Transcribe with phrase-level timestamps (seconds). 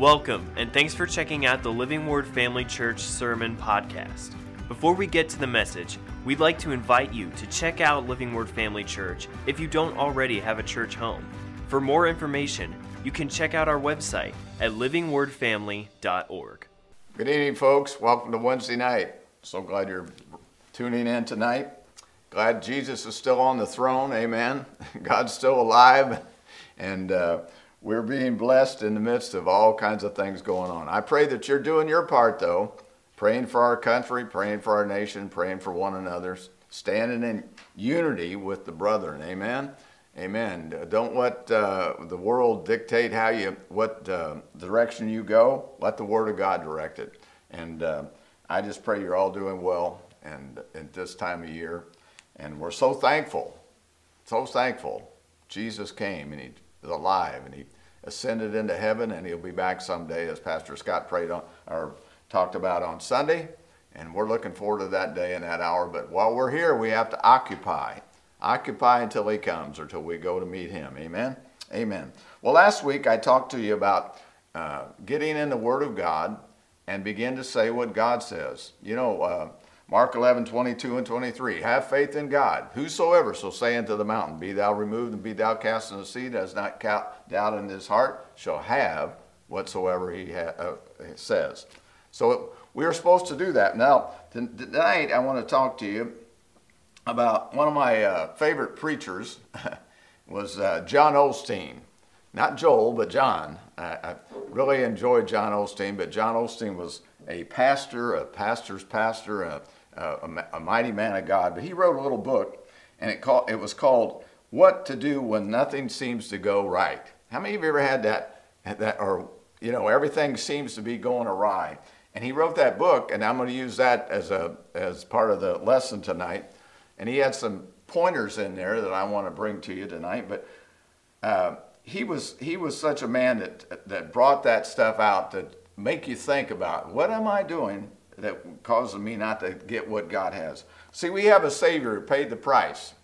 [0.00, 4.34] Welcome, and thanks for checking out the Living Word Family Church Sermon Podcast.
[4.66, 8.32] Before we get to the message, we'd like to invite you to check out Living
[8.32, 11.22] Word Family Church if you don't already have a church home.
[11.68, 12.74] For more information,
[13.04, 16.66] you can check out our website at livingwordfamily.org.
[17.18, 18.00] Good evening, folks.
[18.00, 19.16] Welcome to Wednesday night.
[19.42, 20.06] So glad you're
[20.72, 21.72] tuning in tonight.
[22.30, 24.14] Glad Jesus is still on the throne.
[24.14, 24.64] Amen.
[25.02, 26.22] God's still alive.
[26.78, 27.40] And uh,
[27.82, 30.88] we're being blessed in the midst of all kinds of things going on.
[30.88, 32.74] I pray that you're doing your part, though,
[33.16, 36.36] praying for our country, praying for our nation, praying for one another,
[36.68, 37.44] standing in
[37.76, 39.22] unity with the brethren.
[39.22, 39.70] Amen.
[40.18, 40.86] Amen.
[40.90, 45.70] Don't let uh, the world dictate how you, what uh, direction you go.
[45.78, 47.22] Let the Word of God direct it.
[47.50, 48.04] And uh,
[48.48, 51.84] I just pray you're all doing well and at this time of year.
[52.36, 53.56] And we're so thankful,
[54.24, 55.10] so thankful.
[55.48, 56.50] Jesus came and He
[56.88, 57.64] alive and He
[58.04, 61.94] ascended into heaven and He'll be back someday, as Pastor Scott prayed on or
[62.28, 63.48] talked about on Sunday.
[63.94, 65.86] And we're looking forward to that day and that hour.
[65.86, 67.98] But while we're here, we have to occupy
[68.42, 70.94] Occupy until he comes or till we go to meet him.
[70.98, 71.36] Amen?
[71.74, 72.10] Amen.
[72.40, 74.16] Well, last week I talked to you about
[74.54, 76.38] uh, getting in the Word of God
[76.86, 78.72] and begin to say what God says.
[78.82, 79.48] You know, uh,
[79.90, 81.62] Mark 11, 22 and 23.
[81.62, 82.68] Have faith in God.
[82.74, 86.06] Whosoever shall say unto the mountain, Be thou removed and be thou cast in the
[86.06, 89.16] sea, does not doubt in his heart, shall have
[89.48, 90.76] whatsoever he ha- uh,
[91.16, 91.66] says.
[92.12, 93.76] So we are supposed to do that.
[93.76, 96.12] Now, tonight I want to talk to you
[97.04, 99.40] about one of my uh, favorite preachers
[100.28, 101.78] was uh, John Osteen.
[102.32, 103.58] Not Joel, but John.
[103.76, 104.14] I, I,
[104.50, 109.62] really enjoyed John Osteen, but John Osteen was a pastor, a pastor's pastor, a,
[109.94, 111.54] a, a mighty man of God.
[111.54, 112.66] But he wrote a little book,
[113.00, 117.04] and it, called, it was called "What to Do When Nothing Seems to Go Right."
[117.30, 118.44] How many of you ever had that?
[118.64, 121.78] That or you know everything seems to be going awry.
[122.14, 125.30] And he wrote that book, and I'm going to use that as a as part
[125.30, 126.50] of the lesson tonight
[127.00, 130.28] and he had some pointers in there that I want to bring to you tonight.
[130.28, 130.46] But
[131.22, 135.46] uh, he was he was such a man that that brought that stuff out to
[135.76, 140.08] make you think about what am I doing that causes me not to get what
[140.08, 140.64] God has.
[140.92, 142.94] See, we have a Savior who paid the price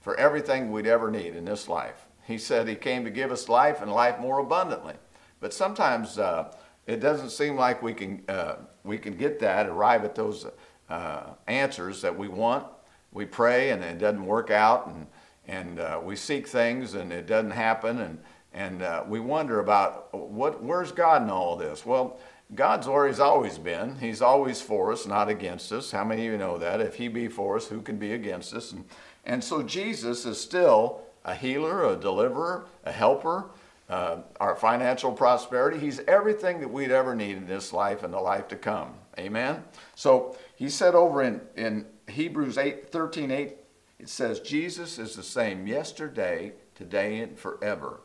[0.00, 2.06] for everything we'd ever need in this life.
[2.26, 4.94] He said He came to give us life and life more abundantly.
[5.40, 6.52] But sometimes uh,
[6.86, 10.46] it doesn't seem like we can uh, we can get that, arrive at those
[10.88, 12.66] uh, answers that we want
[13.12, 15.06] we pray and it doesn't work out, and,
[15.46, 18.18] and uh, we seek things and it doesn't happen, and,
[18.52, 21.86] and uh, we wonder about what, where's God in all this?
[21.86, 22.18] Well,
[22.54, 23.96] God's where He's always been.
[23.96, 25.90] He's always for us, not against us.
[25.90, 26.80] How many of you know that?
[26.80, 28.72] If He be for us, who can be against us?
[28.72, 28.84] And,
[29.24, 33.50] and so Jesus is still a healer, a deliverer, a helper,
[33.88, 35.78] uh, our financial prosperity.
[35.78, 38.94] He's everything that we'd ever need in this life and the life to come.
[39.18, 39.62] Amen?
[39.94, 43.56] So he said over in, in Hebrews 8, 13, 8,
[43.98, 48.00] it says, Jesus is the same yesterday, today, and forever.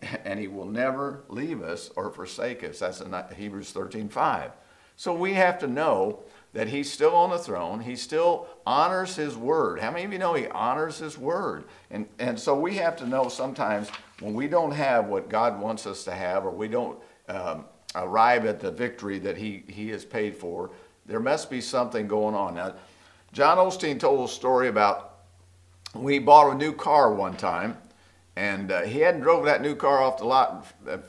[0.24, 2.78] And he will never leave us or forsake us.
[2.78, 4.52] That's in Hebrews 13, 5.
[4.96, 6.20] So we have to know
[6.52, 7.80] that he's still on the throne.
[7.80, 9.80] He still honors his word.
[9.80, 11.64] How many of you know he honors his word?
[11.90, 13.88] And, and so we have to know sometimes
[14.20, 16.98] when we don't have what God wants us to have or we don't
[17.28, 17.64] um,
[17.94, 20.70] arrive at the victory that he, he has paid for,
[21.06, 22.54] there must be something going on.
[22.54, 22.74] Now,
[23.32, 25.08] John Osteen told a story about
[25.94, 27.76] we bought a new car one time,
[28.36, 31.00] and uh, he hadn't drove that new car off the lot a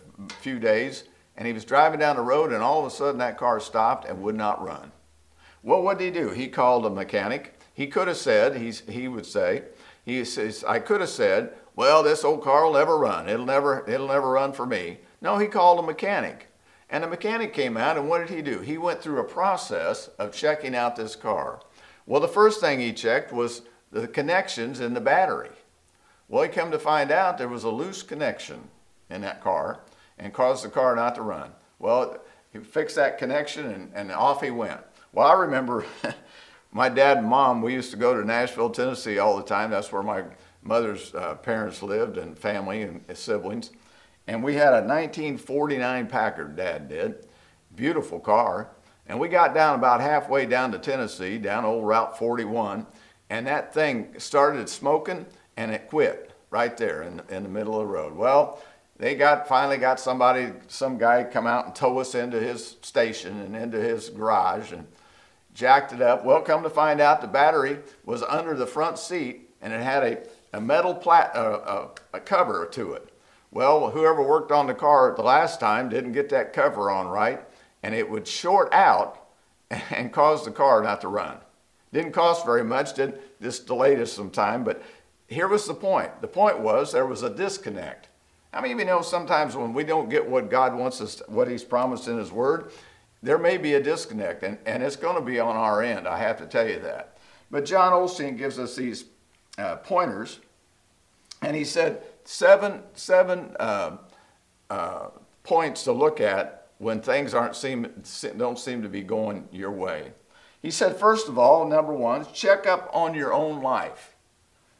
[0.41, 1.06] few days,
[1.38, 4.07] and he was driving down the road, and all of a sudden that car stopped
[4.07, 4.91] and would not run.
[5.62, 6.29] Well, what did he do?
[6.29, 7.59] He called a mechanic.
[7.73, 9.63] He could have said, he's, he would say,
[10.06, 13.28] he says, I could have said, well, this old car will never run.
[13.29, 15.00] It'll never, it'll never run for me.
[15.22, 16.50] No, he called a mechanic.
[16.89, 18.59] And the mechanic came out, and what did he do?
[18.59, 21.62] He went through a process of checking out this car.
[22.06, 25.50] Well, the first thing he checked was the connections in the battery.
[26.33, 28.67] Well, he come to find out there was a loose connection
[29.07, 29.81] in that car
[30.17, 31.51] and caused the car not to run.
[31.77, 32.17] Well,
[32.51, 34.80] he fixed that connection and, and off he went.
[35.12, 35.85] Well, I remember
[36.71, 39.69] my dad and mom, we used to go to Nashville, Tennessee all the time.
[39.69, 40.24] That's where my
[40.63, 43.69] mother's uh, parents lived and family and siblings.
[44.25, 47.27] And we had a 1949 Packard, dad did.
[47.75, 48.71] Beautiful car.
[49.06, 52.88] And we got down about halfway down to Tennessee, down old Route 41,
[53.30, 55.27] and that thing started smoking
[55.57, 58.15] and it quit right there in, in the middle of the road.
[58.15, 58.61] Well,
[58.97, 63.39] they got finally got somebody, some guy come out and tow us into his station
[63.41, 64.88] and into his garage and
[65.53, 66.23] jacked it up.
[66.23, 70.03] Well, come to find out the battery was under the front seat and it had
[70.03, 73.09] a, a metal plat, uh, a, a cover to it.
[73.51, 77.41] Well, whoever worked on the car the last time didn't get that cover on right,
[77.83, 79.27] and it would short out
[79.91, 81.38] and cause the car not to run.
[81.91, 84.81] Didn't cost very much, did this delayed us some time, but
[85.33, 86.21] here was the point.
[86.21, 88.09] The point was there was a disconnect.
[88.53, 91.63] I mean, you know, sometimes when we don't get what God wants us, what He's
[91.63, 92.71] promised in His Word,
[93.24, 96.07] there may be a disconnect, and, and it's going to be on our end.
[96.07, 97.18] I have to tell you that.
[97.50, 99.06] But John Osteen gives us these
[99.57, 100.39] uh, pointers,
[101.41, 103.97] and he said seven, seven uh,
[104.69, 105.09] uh,
[105.44, 107.88] points to look at when things aren't seem,
[108.38, 110.12] don't seem to be going your way.
[110.62, 114.12] He said, first of all, number one, check up on your own life.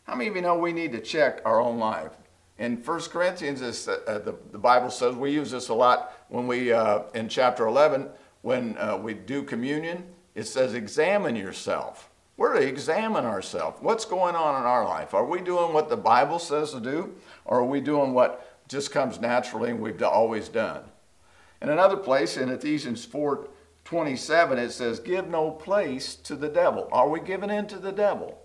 [0.04, 2.12] How many of you know we need to check our own life?
[2.58, 6.72] In 1 Corinthians, uh, the, the, Bible says, we use this a lot when we,
[6.72, 8.10] uh, in chapter 11,
[8.42, 10.04] when uh, we do communion,
[10.36, 12.10] it says, examine yourself.
[12.36, 13.78] We're to examine ourselves.
[13.82, 15.14] What's going on in our life?
[15.14, 17.16] Are we doing what the Bible says to do,
[17.46, 20.84] or are we doing what just comes naturally and we've always done?
[21.62, 23.48] In another place, in Ephesians 4
[23.86, 26.88] 27, it says, Give no place to the devil.
[26.92, 28.42] Are we giving in to the devil?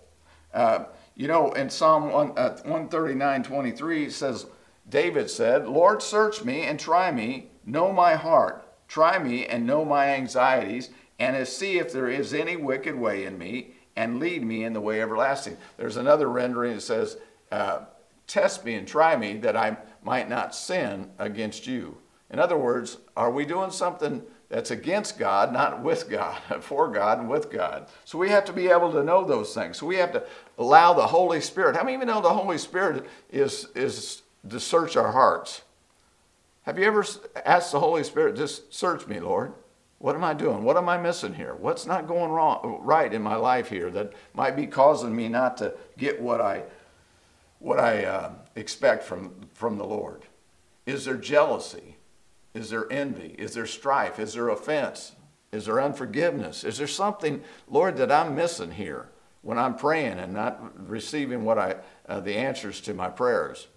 [0.53, 0.85] Uh,
[1.19, 4.45] you know, in Psalm 1, uh, 139 23, says,
[4.87, 8.65] David said, Lord, search me and try me, know my heart.
[8.87, 13.37] Try me and know my anxieties, and see if there is any wicked way in
[13.37, 15.57] me, and lead me in the way everlasting.
[15.75, 17.17] There's another rendering that says,
[17.51, 17.81] uh,
[18.25, 21.97] Test me and try me that I might not sin against you.
[22.29, 27.19] In other words, are we doing something that's against God, not with God, for God
[27.19, 27.87] and with God?
[28.03, 29.77] So we have to be able to know those things.
[29.77, 30.23] So we have to
[30.57, 31.75] allow the Holy Spirit.
[31.75, 35.61] How many even know the Holy Spirit is, is to search our hearts?
[36.63, 37.05] Have you ever
[37.45, 39.53] asked the Holy Spirit, just search me, Lord?
[39.99, 40.63] What am I doing?
[40.63, 41.55] What am I missing here?
[41.55, 45.57] What's not going wrong, right in my life here that might be causing me not
[45.57, 46.63] to get what I,
[47.59, 50.23] what I uh, expect from, from the Lord?
[50.85, 51.97] Is there jealousy?
[52.53, 53.35] Is there envy?
[53.37, 54.19] Is there strife?
[54.19, 55.13] Is there offense?
[55.51, 56.63] Is there unforgiveness?
[56.63, 59.07] Is there something, Lord, that I'm missing here
[59.41, 61.75] when I'm praying and not receiving what I,
[62.07, 63.67] uh, the answers to my prayers?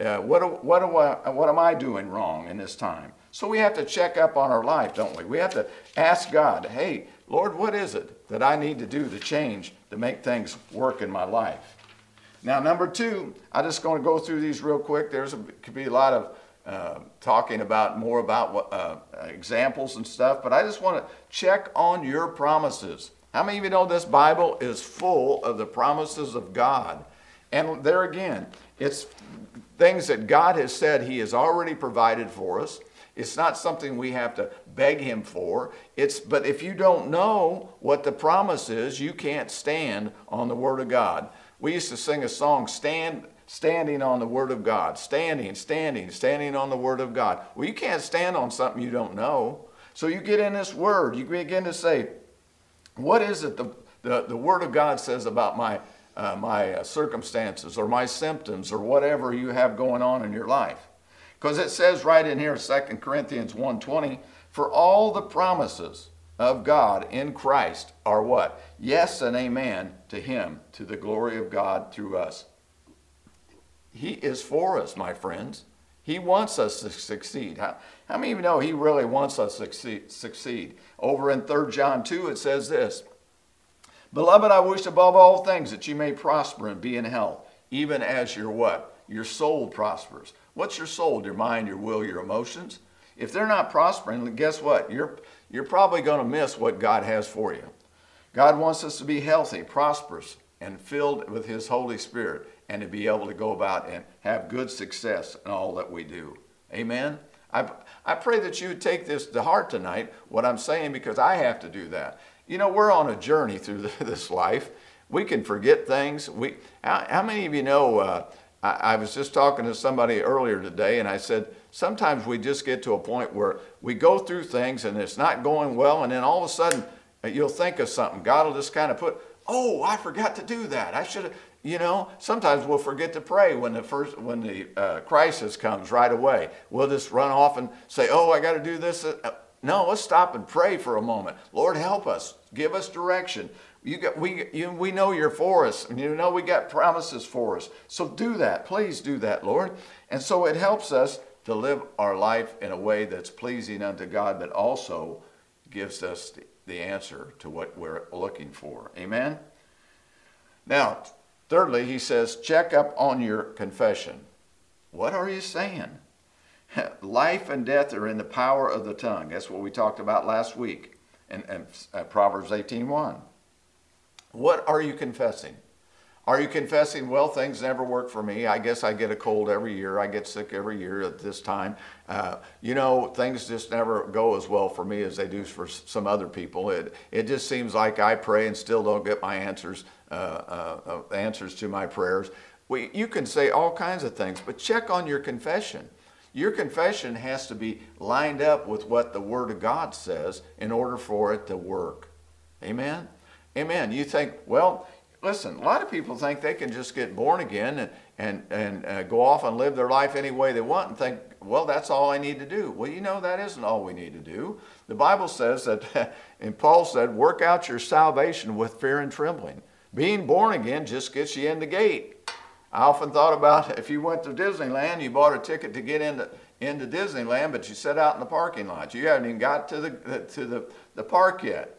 [0.00, 3.12] Uh, what, what, do I, what am I doing wrong in this time?
[3.30, 5.24] So we have to check up on our life, don't we?
[5.24, 9.08] We have to ask God, hey, Lord, what is it that I need to do
[9.08, 11.76] to change to make things work in my life?
[12.42, 15.10] Now, number two, I'm just going to go through these real quick.
[15.10, 16.36] There's a, could be a lot of
[16.66, 21.14] uh, talking about more about what, uh, examples and stuff, but I just want to
[21.30, 23.12] check on your promises.
[23.32, 27.04] How many of you know this Bible is full of the promises of God?
[27.52, 28.46] And there again,
[28.78, 29.06] it's
[29.78, 32.80] things that God has said He has already provided for us.
[33.14, 35.72] It's not something we have to beg Him for.
[35.96, 40.56] It's, but if you don't know what the promise is, you can't stand on the
[40.56, 41.28] Word of God.
[41.58, 44.98] We used to sing a song, Stand, Standing on the Word of God.
[44.98, 47.40] Standing, standing, standing on the Word of God.
[47.54, 49.68] Well, you can't stand on something you don't know.
[49.94, 52.08] So you get in this Word, you begin to say,
[52.96, 55.80] What is it the, the, the Word of God says about my
[56.16, 60.46] uh, my uh, circumstances or my symptoms or whatever you have going on in your
[60.46, 60.88] life.
[61.38, 66.08] Because it says right in here, 2 Corinthians 1.20, for all the promises
[66.38, 68.62] of God in Christ are what?
[68.78, 72.46] Yes and amen to him, to the glory of God through us.
[73.96, 75.64] He is for us, my friends.
[76.02, 77.58] He wants us to succeed.
[77.58, 77.76] How,
[78.08, 80.76] how many of you know he really wants us to succeed, succeed?
[81.00, 83.02] Over in 3 John 2, it says this
[84.12, 88.02] Beloved, I wish above all things that you may prosper and be in health, even
[88.02, 88.96] as your what?
[89.08, 90.32] Your soul prospers.
[90.54, 91.24] What's your soul?
[91.24, 92.78] Your mind, your will, your emotions?
[93.16, 94.90] If they're not prospering, guess what?
[94.92, 95.18] You're,
[95.50, 97.68] you're probably going to miss what God has for you.
[98.32, 102.88] God wants us to be healthy, prosperous, and filled with His Holy Spirit, and to
[102.88, 106.36] be able to go about and have good success in all that we do.
[106.72, 107.18] Amen?
[107.52, 107.70] I,
[108.04, 111.60] I pray that you take this to heart tonight, what I'm saying, because I have
[111.60, 112.20] to do that.
[112.46, 114.70] You know, we're on a journey through this life.
[115.08, 116.28] We can forget things.
[116.28, 118.00] We, how, how many of you know?
[118.00, 118.24] Uh,
[118.62, 122.64] I, I was just talking to somebody earlier today, and I said, sometimes we just
[122.64, 126.12] get to a point where we go through things and it's not going well, and
[126.12, 126.84] then all of a sudden
[127.22, 128.22] uh, you'll think of something.
[128.22, 130.94] God will just kind of put, oh, I forgot to do that.
[130.94, 131.34] I should have.
[131.66, 135.90] You know, sometimes we'll forget to pray when the first when the uh, crisis comes
[135.90, 136.50] right away.
[136.70, 139.32] We'll just run off and say, "Oh, I got to do this." Uh,
[139.64, 141.36] no, let's stop and pray for a moment.
[141.52, 142.34] Lord, help us.
[142.54, 143.50] Give us direction.
[143.82, 147.24] You got, we, you, we know you're for us, and you know we got promises
[147.24, 147.68] for us.
[147.88, 148.66] So do that.
[148.66, 149.72] Please do that, Lord.
[150.08, 154.06] And so it helps us to live our life in a way that's pleasing unto
[154.06, 155.20] God, but also
[155.68, 158.92] gives us the, the answer to what we're looking for.
[158.96, 159.40] Amen?
[160.64, 160.98] Now,
[161.48, 164.20] thirdly, he says, check up on your confession.
[164.90, 165.98] What are you saying?
[167.02, 169.28] Life and death are in the power of the tongue.
[169.28, 170.98] That's what we talked about last week
[171.30, 173.20] in, in uh, Proverbs 18.1.
[174.32, 175.56] What are you confessing?
[176.26, 178.46] Are you confessing, well, things never work for me?
[178.46, 180.00] I guess I get a cold every year.
[180.00, 181.76] I get sick every year at this time.
[182.08, 185.68] Uh, you know, things just never go as well for me as they do for
[185.68, 186.70] some other people.
[186.70, 190.80] It, it just seems like I pray and still don't get my answers, uh, uh,
[191.10, 192.32] uh answers to my prayers.
[192.68, 195.88] We, you can say all kinds of things, but check on your confession.
[196.32, 200.72] Your confession has to be lined up with what the Word of God says in
[200.72, 202.08] order for it to work.
[202.64, 203.06] Amen?
[203.56, 203.90] Amen.
[203.90, 204.86] You think, well,
[205.26, 208.86] listen, a lot of people think they can just get born again and, and, and
[208.86, 211.90] uh, go off and live their life any way they want and think, well, that's
[211.90, 212.70] all I need to do.
[212.70, 214.60] Well, you know, that isn't all we need to do.
[214.86, 219.62] The Bible says that, and Paul said, work out your salvation with fear and trembling.
[219.94, 222.30] Being born again just gets you in the gate.
[222.72, 226.02] I often thought about if you went to Disneyland, you bought a ticket to get
[226.02, 226.30] into,
[226.60, 228.94] into Disneyland, but you sat out in the parking lot.
[228.94, 231.75] You haven't even got to the, to the, the park yet.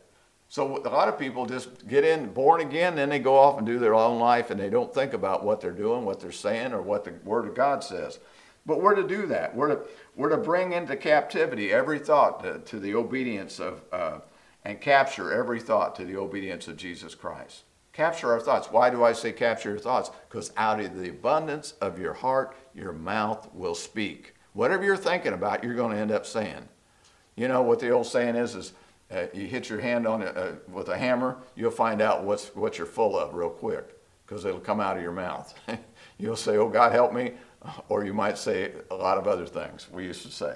[0.50, 3.68] So a lot of people just get in, born again, then they go off and
[3.68, 6.74] do their own life and they don't think about what they're doing, what they're saying,
[6.74, 8.20] or what the Word of God says.
[8.66, 9.56] But we're to do that.
[9.56, 9.80] We're to,
[10.16, 14.20] we're to bring into captivity every thought to, to the obedience of, uh,
[14.64, 17.64] and capture every thought to the obedience of Jesus Christ.
[17.92, 18.72] Capture our thoughts.
[18.72, 20.12] Why do I say capture your thoughts?
[20.30, 24.36] Because out of the abundance of your heart, your mouth will speak.
[24.54, 26.68] Whatever you're thinking about, you're going to end up saying.
[27.36, 28.74] You know what the old saying is: is
[29.12, 32.56] uh, you hit your hand on it uh, with a hammer, you'll find out what's
[32.56, 33.96] what you're full of real quick,
[34.26, 35.54] because it'll come out of your mouth.
[36.18, 37.34] you'll say, "Oh God, help me,"
[37.90, 39.88] or you might say a lot of other things.
[39.92, 40.56] We used to say,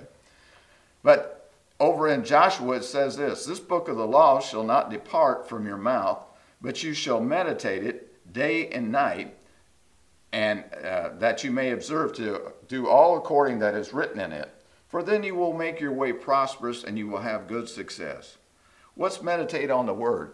[1.03, 5.48] but over in Joshua it says this: "This book of the law shall not depart
[5.48, 6.25] from your mouth."
[6.62, 9.36] but you shall meditate it day and night,
[10.31, 14.50] and uh, that you may observe to do all according that is written in it.
[14.88, 18.38] For then you will make your way prosperous and you will have good success.
[18.95, 20.33] What's meditate on the word?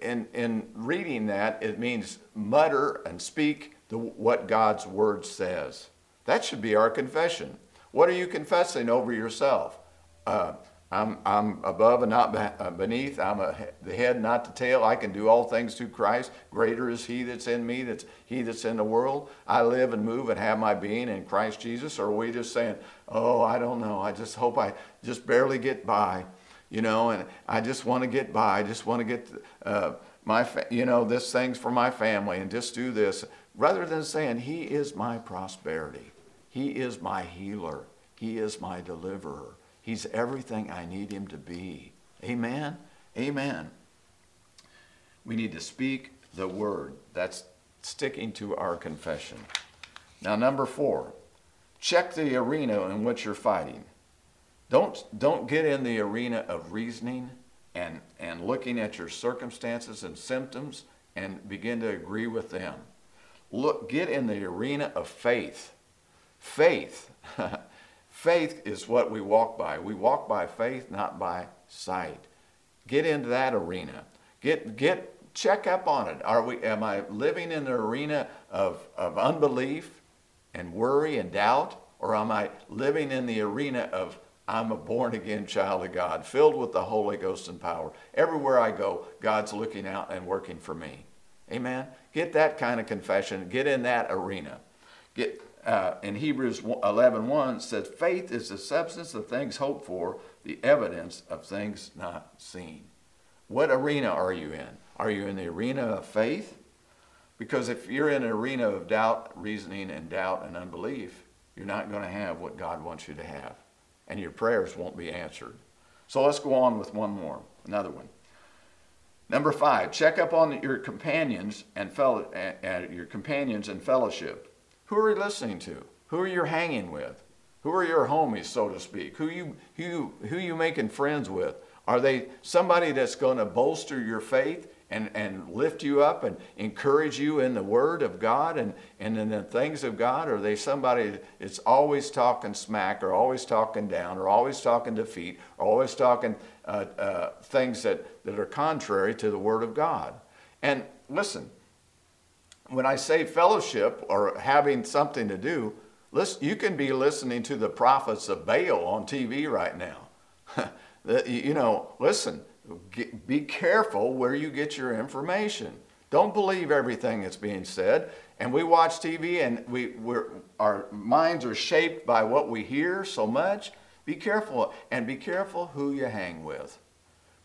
[0.00, 5.88] In, in reading that, it means mutter and speak the, what God's word says.
[6.26, 7.58] That should be our confession.
[7.90, 9.78] What are you confessing over yourself?
[10.26, 10.54] Uh,
[10.94, 13.18] I'm, I'm above and not uh, beneath.
[13.18, 14.84] I'm a, the head, not the tail.
[14.84, 16.30] I can do all things through Christ.
[16.52, 19.28] Greater is He that's in me, that's He that's in the world.
[19.46, 21.98] I live and move and have my being in Christ Jesus.
[21.98, 22.76] Or are we just saying,
[23.08, 24.00] oh, I don't know.
[24.00, 26.26] I just hope I just barely get by,
[26.70, 28.58] you know, and I just want to get by.
[28.58, 29.28] I just want to get
[29.64, 29.92] uh,
[30.24, 33.24] my, fa- you know, this thing's for my family and just do this.
[33.54, 36.12] Rather than saying, He is my prosperity,
[36.48, 37.84] He is my healer,
[38.16, 39.56] He is my deliverer.
[39.84, 41.92] He's everything I need him to be.
[42.24, 42.78] Amen?
[43.18, 43.70] Amen.
[45.26, 46.94] We need to speak the word.
[47.12, 47.44] That's
[47.82, 49.36] sticking to our confession.
[50.22, 51.12] Now, number four,
[51.80, 53.84] check the arena in which you're fighting.
[54.70, 57.30] Don't, don't get in the arena of reasoning
[57.74, 60.84] and, and looking at your circumstances and symptoms
[61.16, 62.74] and begin to agree with them.
[63.52, 65.74] Look, get in the arena of faith.
[66.38, 67.10] Faith.
[68.14, 69.78] Faith is what we walk by.
[69.78, 72.24] We walk by faith, not by sight.
[72.86, 74.04] Get into that arena.
[74.40, 76.24] Get, get, check up on it.
[76.24, 80.00] Are we, am I living in the arena of, of unbelief
[80.54, 81.80] and worry and doubt?
[81.98, 86.26] Or am I living in the arena of I'm a born again child of God,
[86.26, 87.92] filled with the Holy Ghost and power?
[88.12, 91.06] Everywhere I go, God's looking out and working for me.
[91.50, 91.86] Amen?
[92.12, 93.48] Get that kind of confession.
[93.48, 94.60] Get in that arena.
[95.14, 100.18] Get, uh, in Hebrews 11 1 says, Faith is the substance of things hoped for,
[100.44, 102.84] the evidence of things not seen.
[103.48, 104.78] What arena are you in?
[104.96, 106.58] Are you in the arena of faith?
[107.38, 111.24] Because if you're in an arena of doubt, reasoning, and doubt and unbelief,
[111.56, 113.56] you're not going to have what God wants you to have.
[114.08, 115.54] And your prayers won't be answered.
[116.06, 118.08] So let's go on with one more, another one.
[119.28, 124.54] Number five, check up on your companions and fellow, uh, your companions and fellowship.
[124.86, 125.82] Who are you listening to?
[126.08, 127.22] Who are you hanging with?
[127.62, 129.16] Who are your homies, so to speak?
[129.16, 131.56] Who you who who you making friends with?
[131.88, 136.36] Are they somebody that's going to bolster your faith and, and lift you up and
[136.56, 140.28] encourage you in the Word of God and, and in the things of God?
[140.28, 144.94] Or are they somebody that's always talking smack or always talking down or always talking
[144.94, 146.36] defeat or always talking
[146.66, 150.14] uh, uh, things that, that are contrary to the Word of God?
[150.62, 151.50] And listen,
[152.68, 155.74] when I say fellowship or having something to do,
[156.12, 160.06] listen, you can be listening to the prophets of Baal on TV right now.
[161.26, 162.42] you know, listen,
[163.26, 165.74] be careful where you get your information.
[166.10, 168.10] Don't believe everything that's being said.
[168.38, 169.94] and we watch TV and we,
[170.58, 173.72] our minds are shaped by what we hear so much.
[174.04, 176.78] Be careful and be careful who you hang with.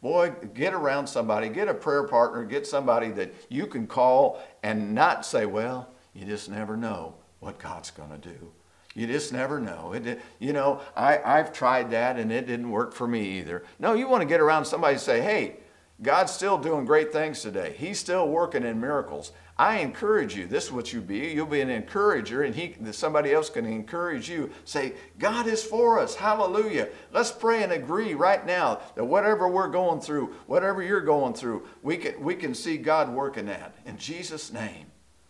[0.01, 4.95] Boy, get around somebody, get a prayer partner, get somebody that you can call and
[4.95, 8.51] not say, well, you just never know what God's going to do.
[8.99, 9.93] You just never know.
[9.93, 13.63] It, you know, I, I've tried that and it didn't work for me either.
[13.79, 15.55] No, you want to get around somebody and say, hey,
[16.01, 17.77] God's still doing great things today.
[17.79, 19.31] He's still working in miracles.
[19.57, 20.47] I encourage you.
[20.47, 21.29] This is what you be.
[21.29, 24.49] You'll be an encourager, and he, somebody else can encourage you.
[24.65, 26.15] Say, God is for us.
[26.15, 26.89] Hallelujah.
[27.13, 31.65] Let's pray and agree right now that whatever we're going through, whatever you're going through,
[31.83, 34.87] we can, we can see God working that in Jesus' name.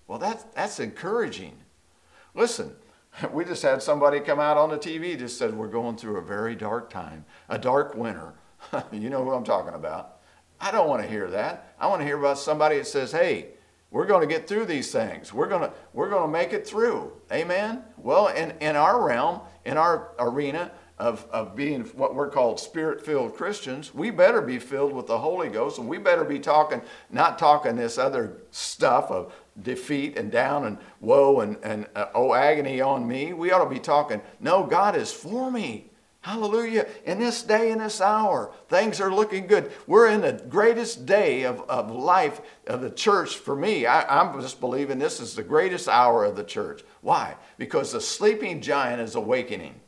[0.07, 1.53] Well, that's, that's encouraging.
[2.33, 2.75] Listen,
[3.33, 6.21] we just had somebody come out on the TV just said we're going through a
[6.21, 8.33] very dark time, a dark winter.
[8.91, 10.17] you know who I'm talking about.
[10.59, 11.73] I don't want to hear that.
[11.79, 13.47] I want to hear about somebody that says, hey,
[13.91, 15.33] we're going to get through these things.
[15.33, 17.13] We're going to, we're going to make it through.
[17.31, 17.83] Amen?
[17.97, 23.03] Well, in, in our realm, in our arena of, of being what we're called spirit
[23.03, 26.81] filled Christians, we better be filled with the Holy Ghost and we better be talking,
[27.09, 29.33] not talking this other stuff of
[29.63, 33.33] defeat and down and woe and, and uh, oh, agony on me.
[33.33, 35.89] We ought to be talking, no, God is for me.
[36.21, 36.85] Hallelujah.
[37.05, 39.71] In this day and this hour, things are looking good.
[39.87, 43.85] We're in the greatest day of, of life of the church for me.
[43.85, 46.83] I, I'm just believing this is the greatest hour of the church.
[47.01, 47.35] Why?
[47.57, 49.79] Because the sleeping giant is awakening.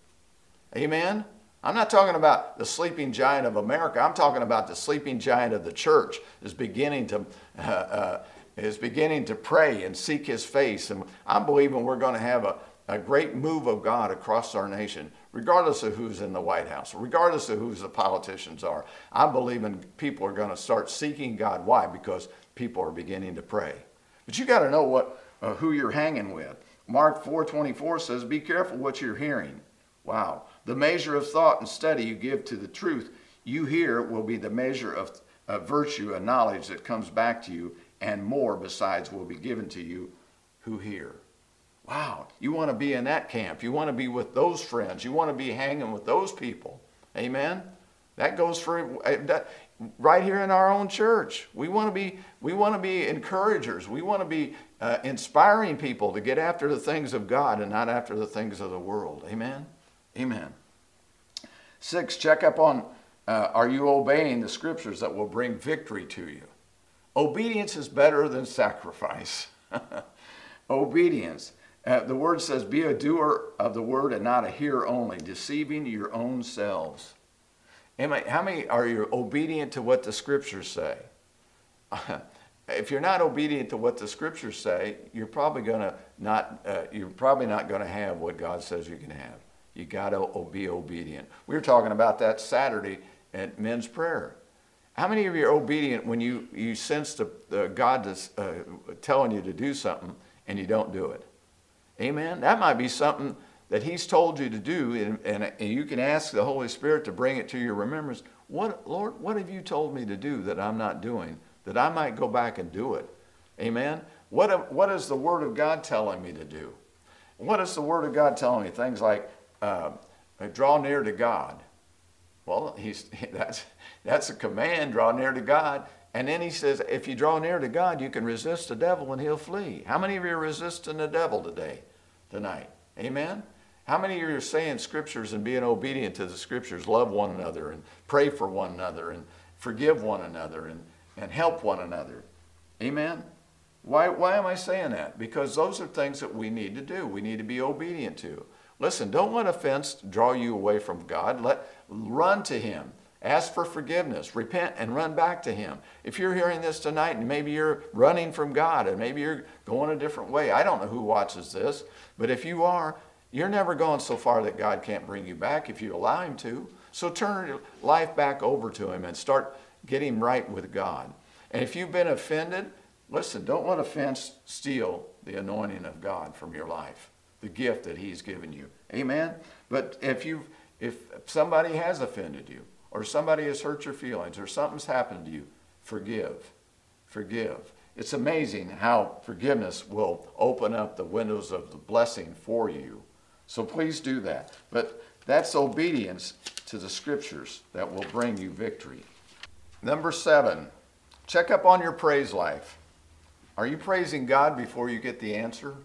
[0.76, 1.26] Amen?
[1.64, 4.00] I'm not talking about the sleeping giant of America.
[4.00, 7.26] I'm talking about the sleeping giant of the church is beginning to
[7.60, 8.24] uh, uh,
[8.62, 10.92] is beginning to pray and seek His face.
[10.92, 12.56] And I'm believing we're going to have a,
[12.88, 16.94] a great move of God across our nation regardless of who's in the White House,
[16.94, 18.86] regardless of who the politicians are.
[19.12, 21.66] I'm believing people are going to start seeking God.
[21.66, 21.88] Why?
[21.88, 23.76] Because people are beginning to pray.
[24.26, 26.58] But you got to know what uh, who you're hanging with.
[26.88, 29.62] Mark 4:24 says, "Be careful what you're hearing."
[30.04, 30.44] Wow.
[30.66, 33.12] The measure of thought and study you give to the truth
[33.44, 37.52] you hear will be the measure of, of virtue and knowledge that comes back to
[37.52, 40.12] you, and more besides will be given to you
[40.62, 41.16] who hear.
[41.88, 43.64] Wow, you want to be in that camp.
[43.64, 45.04] You want to be with those friends.
[45.04, 46.82] You want to be hanging with those people.
[47.18, 47.64] Amen.
[48.18, 49.50] That goes for uh, that,
[49.98, 51.48] right here in our own church.
[51.54, 53.88] We want to be we want to be encouragers.
[53.88, 57.72] We want to be uh, inspiring people to get after the things of God and
[57.72, 59.26] not after the things of the world.
[59.28, 59.66] Amen.
[60.18, 60.54] Amen.
[61.80, 62.86] Six, check up on
[63.28, 66.44] uh, are you obeying the scriptures that will bring victory to you?
[67.16, 69.48] Obedience is better than sacrifice.
[70.70, 71.54] Obedience.
[71.86, 75.18] Uh, the word says, Be a doer of the word and not a hearer only,
[75.18, 77.14] deceiving your own selves.
[78.00, 80.98] How many are you obedient to what the scriptures say?
[82.68, 87.10] if you're not obedient to what the scriptures say, you're probably gonna not uh, you're
[87.10, 89.40] probably not going to have what God says you can have.
[89.74, 91.28] You got to be obedient.
[91.48, 93.00] We were talking about that Saturday
[93.34, 94.36] at men's prayer.
[95.02, 98.06] How many of you are obedient when you you sense the, God
[98.38, 98.52] uh,
[99.02, 100.16] telling you to do something
[100.48, 101.26] and you don't do it?
[102.00, 102.40] Amen.
[102.42, 103.36] That might be something
[103.70, 107.04] that He's told you to do, and, and, and, you can ask the Holy Spirit
[107.06, 108.22] to bring it to your remembrance.
[108.48, 111.40] What, Lord, what have you told me to do that I'm not doing?
[111.66, 113.10] That I might go back and do it.
[113.60, 114.02] Amen.
[114.30, 116.74] What, what is the Word of God telling me to do?
[117.38, 118.70] What is the Word of God telling me?
[118.70, 119.28] Things like
[119.64, 119.94] uh,
[120.54, 121.60] draw near to God.
[122.46, 123.64] Well, he's, that's,
[124.04, 125.88] that's a command, draw near to God.
[126.14, 129.14] And then he says, if you draw near to God, you can resist the devil
[129.14, 129.84] and he'll flee.
[129.86, 131.82] How many of you are resisting the devil today,
[132.30, 132.70] tonight?
[133.00, 133.44] Amen?
[133.86, 137.32] How many of you are saying scriptures and being obedient to the scriptures, love one
[137.32, 139.26] another and pray for one another and
[139.58, 140.84] forgive one another and,
[141.18, 142.24] and help one another?
[142.82, 143.24] Amen?
[143.84, 145.18] Why, why am I saying that?
[145.18, 147.08] Because those are things that we need to do.
[147.08, 148.46] We need to be obedient to.
[148.80, 151.42] Listen, don't let offense draw you away from God.
[151.42, 152.92] Let run to Him.
[153.24, 155.78] Ask for forgiveness, repent, and run back to Him.
[156.04, 159.92] If you're hearing this tonight and maybe you're running from God and maybe you're going
[159.92, 161.84] a different way, I don't know who watches this,
[162.18, 162.96] but if you are,
[163.32, 166.36] you're never going so far that God can't bring you back if you allow Him
[166.38, 166.68] to.
[166.92, 169.56] So turn your life back over to Him and start
[169.86, 171.14] getting right with God.
[171.52, 172.72] And if you've been offended,
[173.10, 178.00] listen, don't let offense steal the anointing of God from your life, the gift that
[178.00, 178.70] He's given you.
[178.94, 179.36] Amen?
[179.70, 180.46] But if you
[180.80, 180.96] if
[181.28, 185.48] somebody has offended you, or somebody has hurt your feelings or something's happened to you,
[185.82, 186.52] forgive.
[187.06, 187.72] Forgive.
[187.98, 193.02] It's amazing how forgiveness will open up the windows of the blessing for you.
[193.48, 194.54] So please do that.
[194.70, 196.34] But that's obedience
[196.68, 199.04] to the scriptures that will bring you victory.
[199.82, 200.68] Number seven,
[201.28, 202.78] check up on your praise life.
[203.58, 205.76] Are you praising God before you get the answer?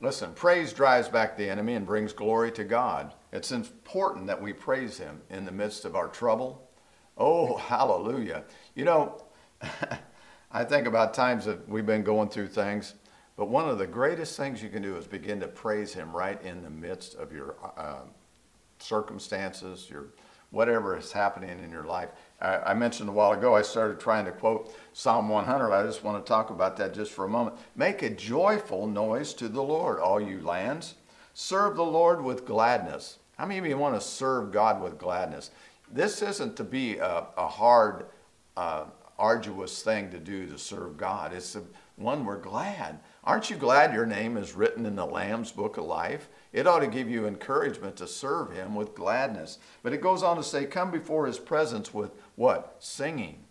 [0.00, 3.12] Listen, praise drives back the enemy and brings glory to God.
[3.32, 6.68] It's important that we praise Him in the midst of our trouble.
[7.16, 8.44] Oh, hallelujah.
[8.74, 9.24] You know,
[10.52, 12.94] I think about times that we've been going through things,
[13.36, 16.40] but one of the greatest things you can do is begin to praise Him right
[16.42, 18.02] in the midst of your uh,
[18.78, 20.08] circumstances, your
[20.50, 22.10] whatever is happening in your life.
[22.40, 25.72] I, I, mentioned a while ago, I started trying to quote Psalm 100.
[25.72, 27.56] I just want to talk about that just for a moment.
[27.74, 30.96] Make a joyful noise to the Lord, all you lands.
[31.32, 33.18] Serve the Lord with gladness.
[33.38, 35.50] How many of you want to serve God with gladness?
[35.90, 38.06] This isn't to be a, a hard,
[38.56, 38.84] uh,
[39.18, 41.32] arduous thing to do to serve God.
[41.32, 41.56] It's
[41.96, 43.00] one we're glad.
[43.24, 46.28] Aren't you glad your name is written in the Lamb's book of life?
[46.52, 49.58] It ought to give you encouragement to serve him with gladness.
[49.82, 52.76] But it goes on to say, come before his presence with what?
[52.80, 53.44] Singing.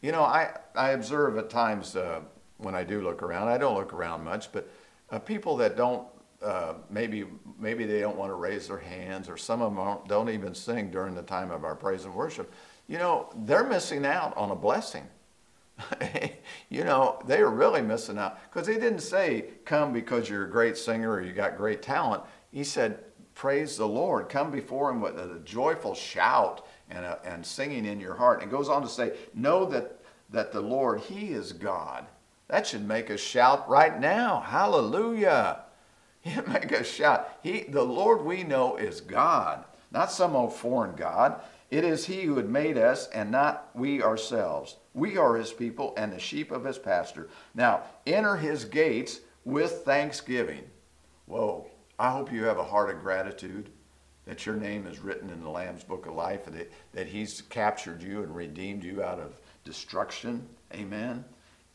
[0.00, 2.20] You know, I, I observe at times uh,
[2.58, 4.68] when I do look around, I don't look around much, but
[5.10, 6.06] uh, people that don't,
[6.42, 7.24] uh, maybe,
[7.58, 10.90] maybe they don't want to raise their hands, or some of them don't, even sing
[10.90, 12.52] during the time of our praise and worship,
[12.88, 15.06] you know, they're missing out on a blessing.
[16.70, 20.50] you know, they are really missing out because he didn't say, Come because you're a
[20.50, 22.22] great singer or you got great talent.
[22.50, 23.00] He said,
[23.34, 24.30] Praise the Lord.
[24.30, 28.40] Come before him with a joyful shout and, a, and singing in your heart.
[28.40, 32.06] And goes on to say, Know that, that the Lord, He is God.
[32.48, 34.40] That should make us shout right now.
[34.40, 35.65] Hallelujah.
[36.46, 37.28] Make us shout.
[37.42, 41.40] He, the Lord we know is God, not some old foreign God.
[41.70, 44.76] It is He who had made us and not we ourselves.
[44.94, 47.28] We are His people and the sheep of His pasture.
[47.54, 50.64] Now, enter His gates with thanksgiving.
[51.26, 51.66] Whoa,
[51.98, 53.70] I hope you have a heart of gratitude
[54.26, 58.02] that your name is written in the Lamb's Book of Life, that, that He's captured
[58.02, 60.46] you and redeemed you out of destruction.
[60.74, 61.24] Amen.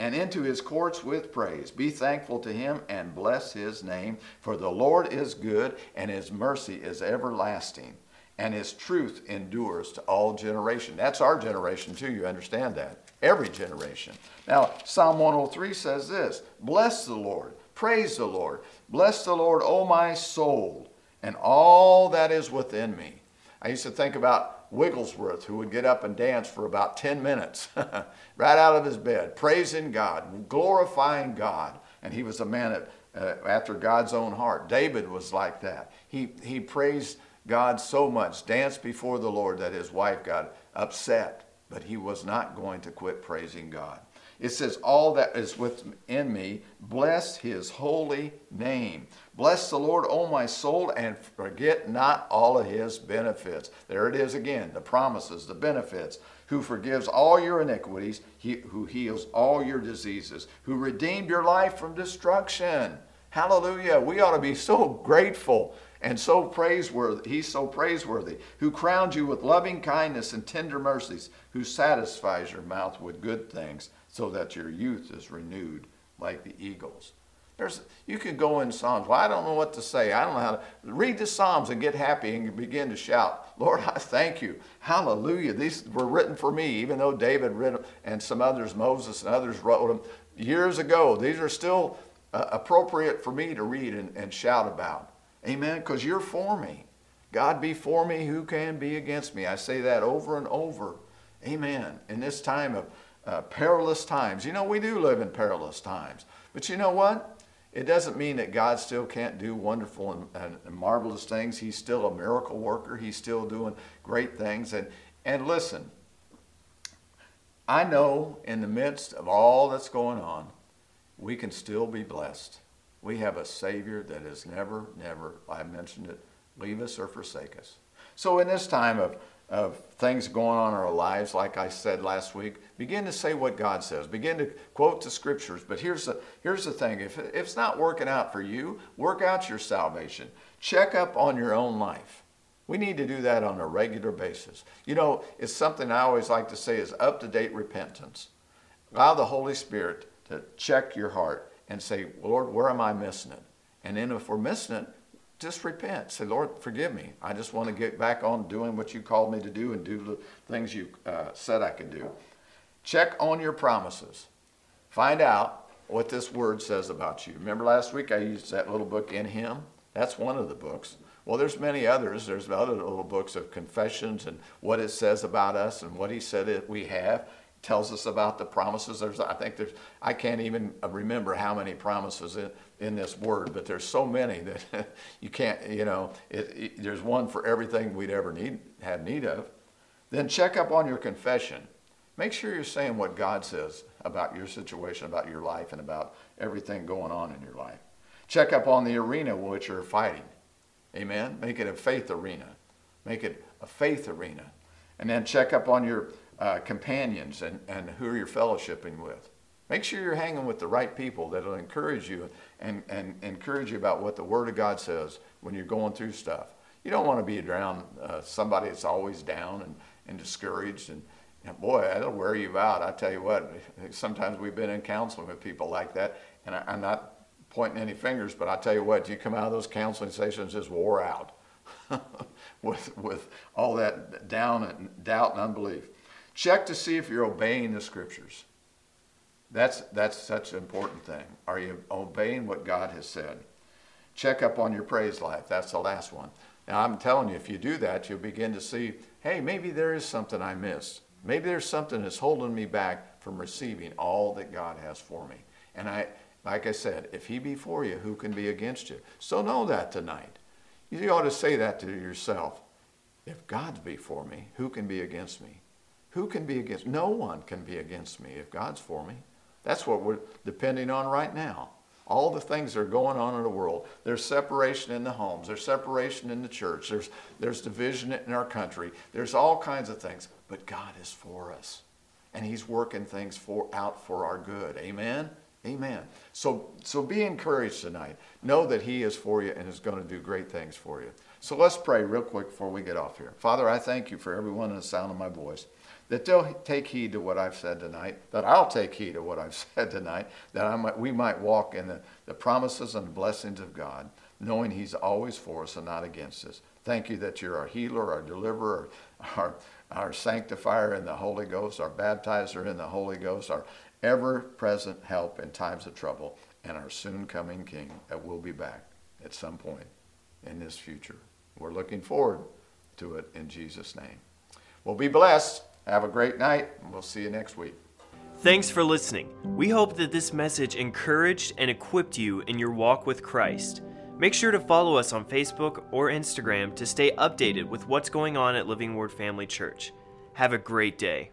[0.02, 1.70] And into His courts with praise.
[1.70, 6.32] Be thankful to Him and bless His name, for the Lord is good and His
[6.32, 7.96] mercy is everlasting
[8.42, 10.96] and his truth endures to all generation.
[10.98, 13.12] That's our generation too, you understand that.
[13.22, 14.14] Every generation.
[14.48, 19.86] Now, Psalm 103 says this Bless the Lord, praise the Lord, bless the Lord, O
[19.86, 23.22] my soul, and all that is within me.
[23.62, 27.22] I used to think about Wigglesworth, who would get up and dance for about 10
[27.22, 31.80] minutes, right out of his bed, praising God, glorifying God.
[32.02, 34.70] And he was a man at, uh, after God's own heart.
[34.70, 35.92] David was like that.
[36.08, 41.50] He, he praised God so much, danced before the Lord, that his wife got upset,
[41.70, 44.00] but he was not going to quit praising God.
[44.42, 49.06] It says, All that is within me, bless his holy name.
[49.36, 53.70] Bless the Lord, O my soul, and forget not all of his benefits.
[53.88, 56.18] There it is again the promises, the benefits.
[56.48, 61.94] Who forgives all your iniquities, who heals all your diseases, who redeemed your life from
[61.94, 62.98] destruction.
[63.30, 64.00] Hallelujah.
[64.02, 69.26] We ought to be so grateful and so praiseworthy, he's so praiseworthy, who crowns you
[69.26, 74.56] with loving kindness and tender mercies, who satisfies your mouth with good things, so that
[74.56, 75.88] your youth is renewed
[76.20, 77.14] like the eagles.
[77.58, 79.08] There's, you can go in Psalms.
[79.08, 80.14] Well, I don't know what to say.
[80.14, 83.54] I don't know how to read the Psalms and get happy and begin to shout,
[83.60, 84.60] Lord, I thank you.
[84.80, 85.54] Hallelujah.
[85.54, 89.60] These were written for me, even though David them and some others, Moses and others
[89.60, 90.02] wrote them
[90.36, 91.16] years ago.
[91.16, 92.00] These are still
[92.34, 95.12] uh, appropriate for me to read and, and shout about.
[95.48, 95.80] Amen.
[95.80, 96.86] Because you're for me.
[97.32, 99.46] God be for me, who can be against me?
[99.46, 100.96] I say that over and over.
[101.46, 102.00] Amen.
[102.10, 102.86] In this time of
[103.26, 104.46] uh, perilous times.
[104.46, 106.26] You know, we do live in perilous times.
[106.54, 107.42] But you know what?
[107.74, 111.58] It doesn't mean that God still can't do wonderful and, and, marvelous things.
[111.58, 112.98] He's still a miracle worker.
[112.98, 114.74] He's still doing great things.
[114.74, 114.88] And,
[115.24, 115.90] and listen,
[117.68, 120.50] I know in the midst of all that's going on,
[121.18, 122.60] we can still be blessed.
[123.02, 126.20] We have a Savior that has never, never, I mentioned it,
[126.58, 127.78] leave us or forsake us.
[128.16, 129.16] So in this time of,
[129.52, 133.34] of things going on in our lives, like I said last week, begin to say
[133.34, 134.08] what God says.
[134.08, 135.62] Begin to quote the scriptures.
[135.68, 139.22] But here's the, here's the thing if, if it's not working out for you, work
[139.22, 140.30] out your salvation.
[140.62, 142.24] Check up on your own life.
[142.68, 144.64] We need to do that on a regular basis.
[144.86, 148.30] You know, it's something I always like to say is up to date repentance.
[148.94, 153.34] Allow the Holy Spirit to check your heart and say, Lord, where am I missing
[153.34, 153.44] it?
[153.84, 154.88] And then if we're missing it,
[155.42, 156.12] just repent.
[156.12, 157.14] Say, Lord, forgive me.
[157.22, 159.84] I just want to get back on doing what you called me to do and
[159.84, 162.12] do the things you uh, said I could do.
[162.84, 164.28] Check on your promises.
[164.92, 167.34] Find out what this word says about you.
[167.34, 169.64] Remember last week I used that little book in Him?
[169.94, 170.98] That's one of the books.
[171.26, 172.28] Well, there's many others.
[172.28, 176.20] There's other little books of confessions and what it says about us and what He
[176.20, 177.28] said that we have.
[177.62, 179.00] Tells us about the promises.
[179.00, 179.72] There's, I think there's,
[180.02, 184.40] I can't even remember how many promises in, in this word, but there's so many
[184.40, 189.04] that you can't, you know, it, it, there's one for everything we'd ever need, have
[189.04, 189.50] need of.
[190.10, 191.68] Then check up on your confession.
[192.18, 196.16] Make sure you're saying what God says about your situation, about your life, and about
[196.40, 197.80] everything going on in your life.
[198.28, 200.24] Check up on the arena which you're fighting.
[200.96, 201.38] Amen.
[201.40, 202.48] Make it a faith arena.
[203.06, 204.52] Make it a faith arena.
[205.00, 206.10] And then check up on your
[206.42, 209.30] uh, companions and, and who you're fellowshipping with.
[209.70, 213.72] Make sure you're hanging with the right people that will encourage you and, and encourage
[213.72, 216.48] you about what the Word of God says when you're going through stuff.
[216.84, 219.76] You don't want to be around uh, somebody that's always down and,
[220.08, 220.90] and discouraged.
[220.90, 221.04] And,
[221.46, 222.82] and boy, that'll wear you out.
[222.82, 223.54] I tell you what,
[223.92, 226.20] sometimes we've been in counseling with people like that.
[226.48, 229.44] And I, I'm not pointing any fingers, but I tell you what, you come out
[229.44, 231.34] of those counseling sessions just wore out
[232.64, 235.88] with, with all that down and doubt and unbelief.
[236.42, 238.46] Check to see if you're obeying the scriptures.
[239.52, 241.24] That's, that's such an important thing.
[241.46, 243.44] Are you obeying what God has said?
[244.16, 245.48] Check up on your praise life.
[245.48, 246.32] That's the last one.
[246.68, 249.94] Now, I'm telling you, if you do that, you'll begin to see hey, maybe there
[249.94, 251.02] is something I missed.
[251.24, 255.36] Maybe there's something that's holding me back from receiving all that God has for me.
[255.76, 256.08] And I,
[256.44, 259.00] like I said, if He be for you, who can be against you?
[259.20, 260.40] So know that tonight.
[260.90, 262.62] You ought to say that to yourself.
[263.28, 265.62] If God be for me, who can be against me?
[266.12, 266.86] Who can be against?
[266.86, 269.16] No one can be against me if God's for me.
[269.64, 271.70] That's what we're depending on right now.
[272.08, 273.88] All the things that are going on in the world.
[274.04, 275.48] There's separation in the homes.
[275.48, 276.90] There's separation in the church.
[276.90, 278.92] There's, there's division in our country.
[279.14, 280.28] There's all kinds of things.
[280.50, 281.84] But God is for us.
[282.34, 284.78] And He's working things for, out for our good.
[284.78, 285.30] Amen?
[285.66, 286.02] Amen.
[286.34, 288.18] So, so be encouraged tonight.
[288.42, 291.12] Know that He is for you and is going to do great things for you.
[291.40, 293.34] So let's pray real quick before we get off here.
[293.38, 295.68] Father, I thank you for everyone in the sound of my voice
[296.12, 299.40] that they'll take heed to what I've said tonight, that I'll take heed to what
[299.40, 303.62] I've said tonight, that I might, we might walk in the, the promises and blessings
[303.62, 304.10] of God,
[304.42, 306.60] knowing He's always for us and not against us.
[306.84, 308.90] Thank you that you're our healer, our deliverer,
[309.38, 309.56] our,
[309.90, 313.64] our sanctifier in the Holy Ghost, our baptizer in the Holy Ghost, our
[314.04, 318.52] ever present help in times of trouble, and our soon coming King that will be
[318.52, 318.86] back
[319.24, 319.86] at some point
[320.46, 321.18] in this future.
[321.60, 322.40] We're looking forward
[322.98, 324.20] to it in Jesus' name.
[324.84, 325.64] Well, be blessed.
[325.88, 327.76] Have a great night, and we'll see you next week.
[328.40, 329.30] Thanks for listening.
[329.44, 333.82] We hope that this message encouraged and equipped you in your walk with Christ.
[334.18, 338.38] Make sure to follow us on Facebook or Instagram to stay updated with what's going
[338.38, 339.94] on at Living Word Family Church.
[340.34, 341.32] Have a great day.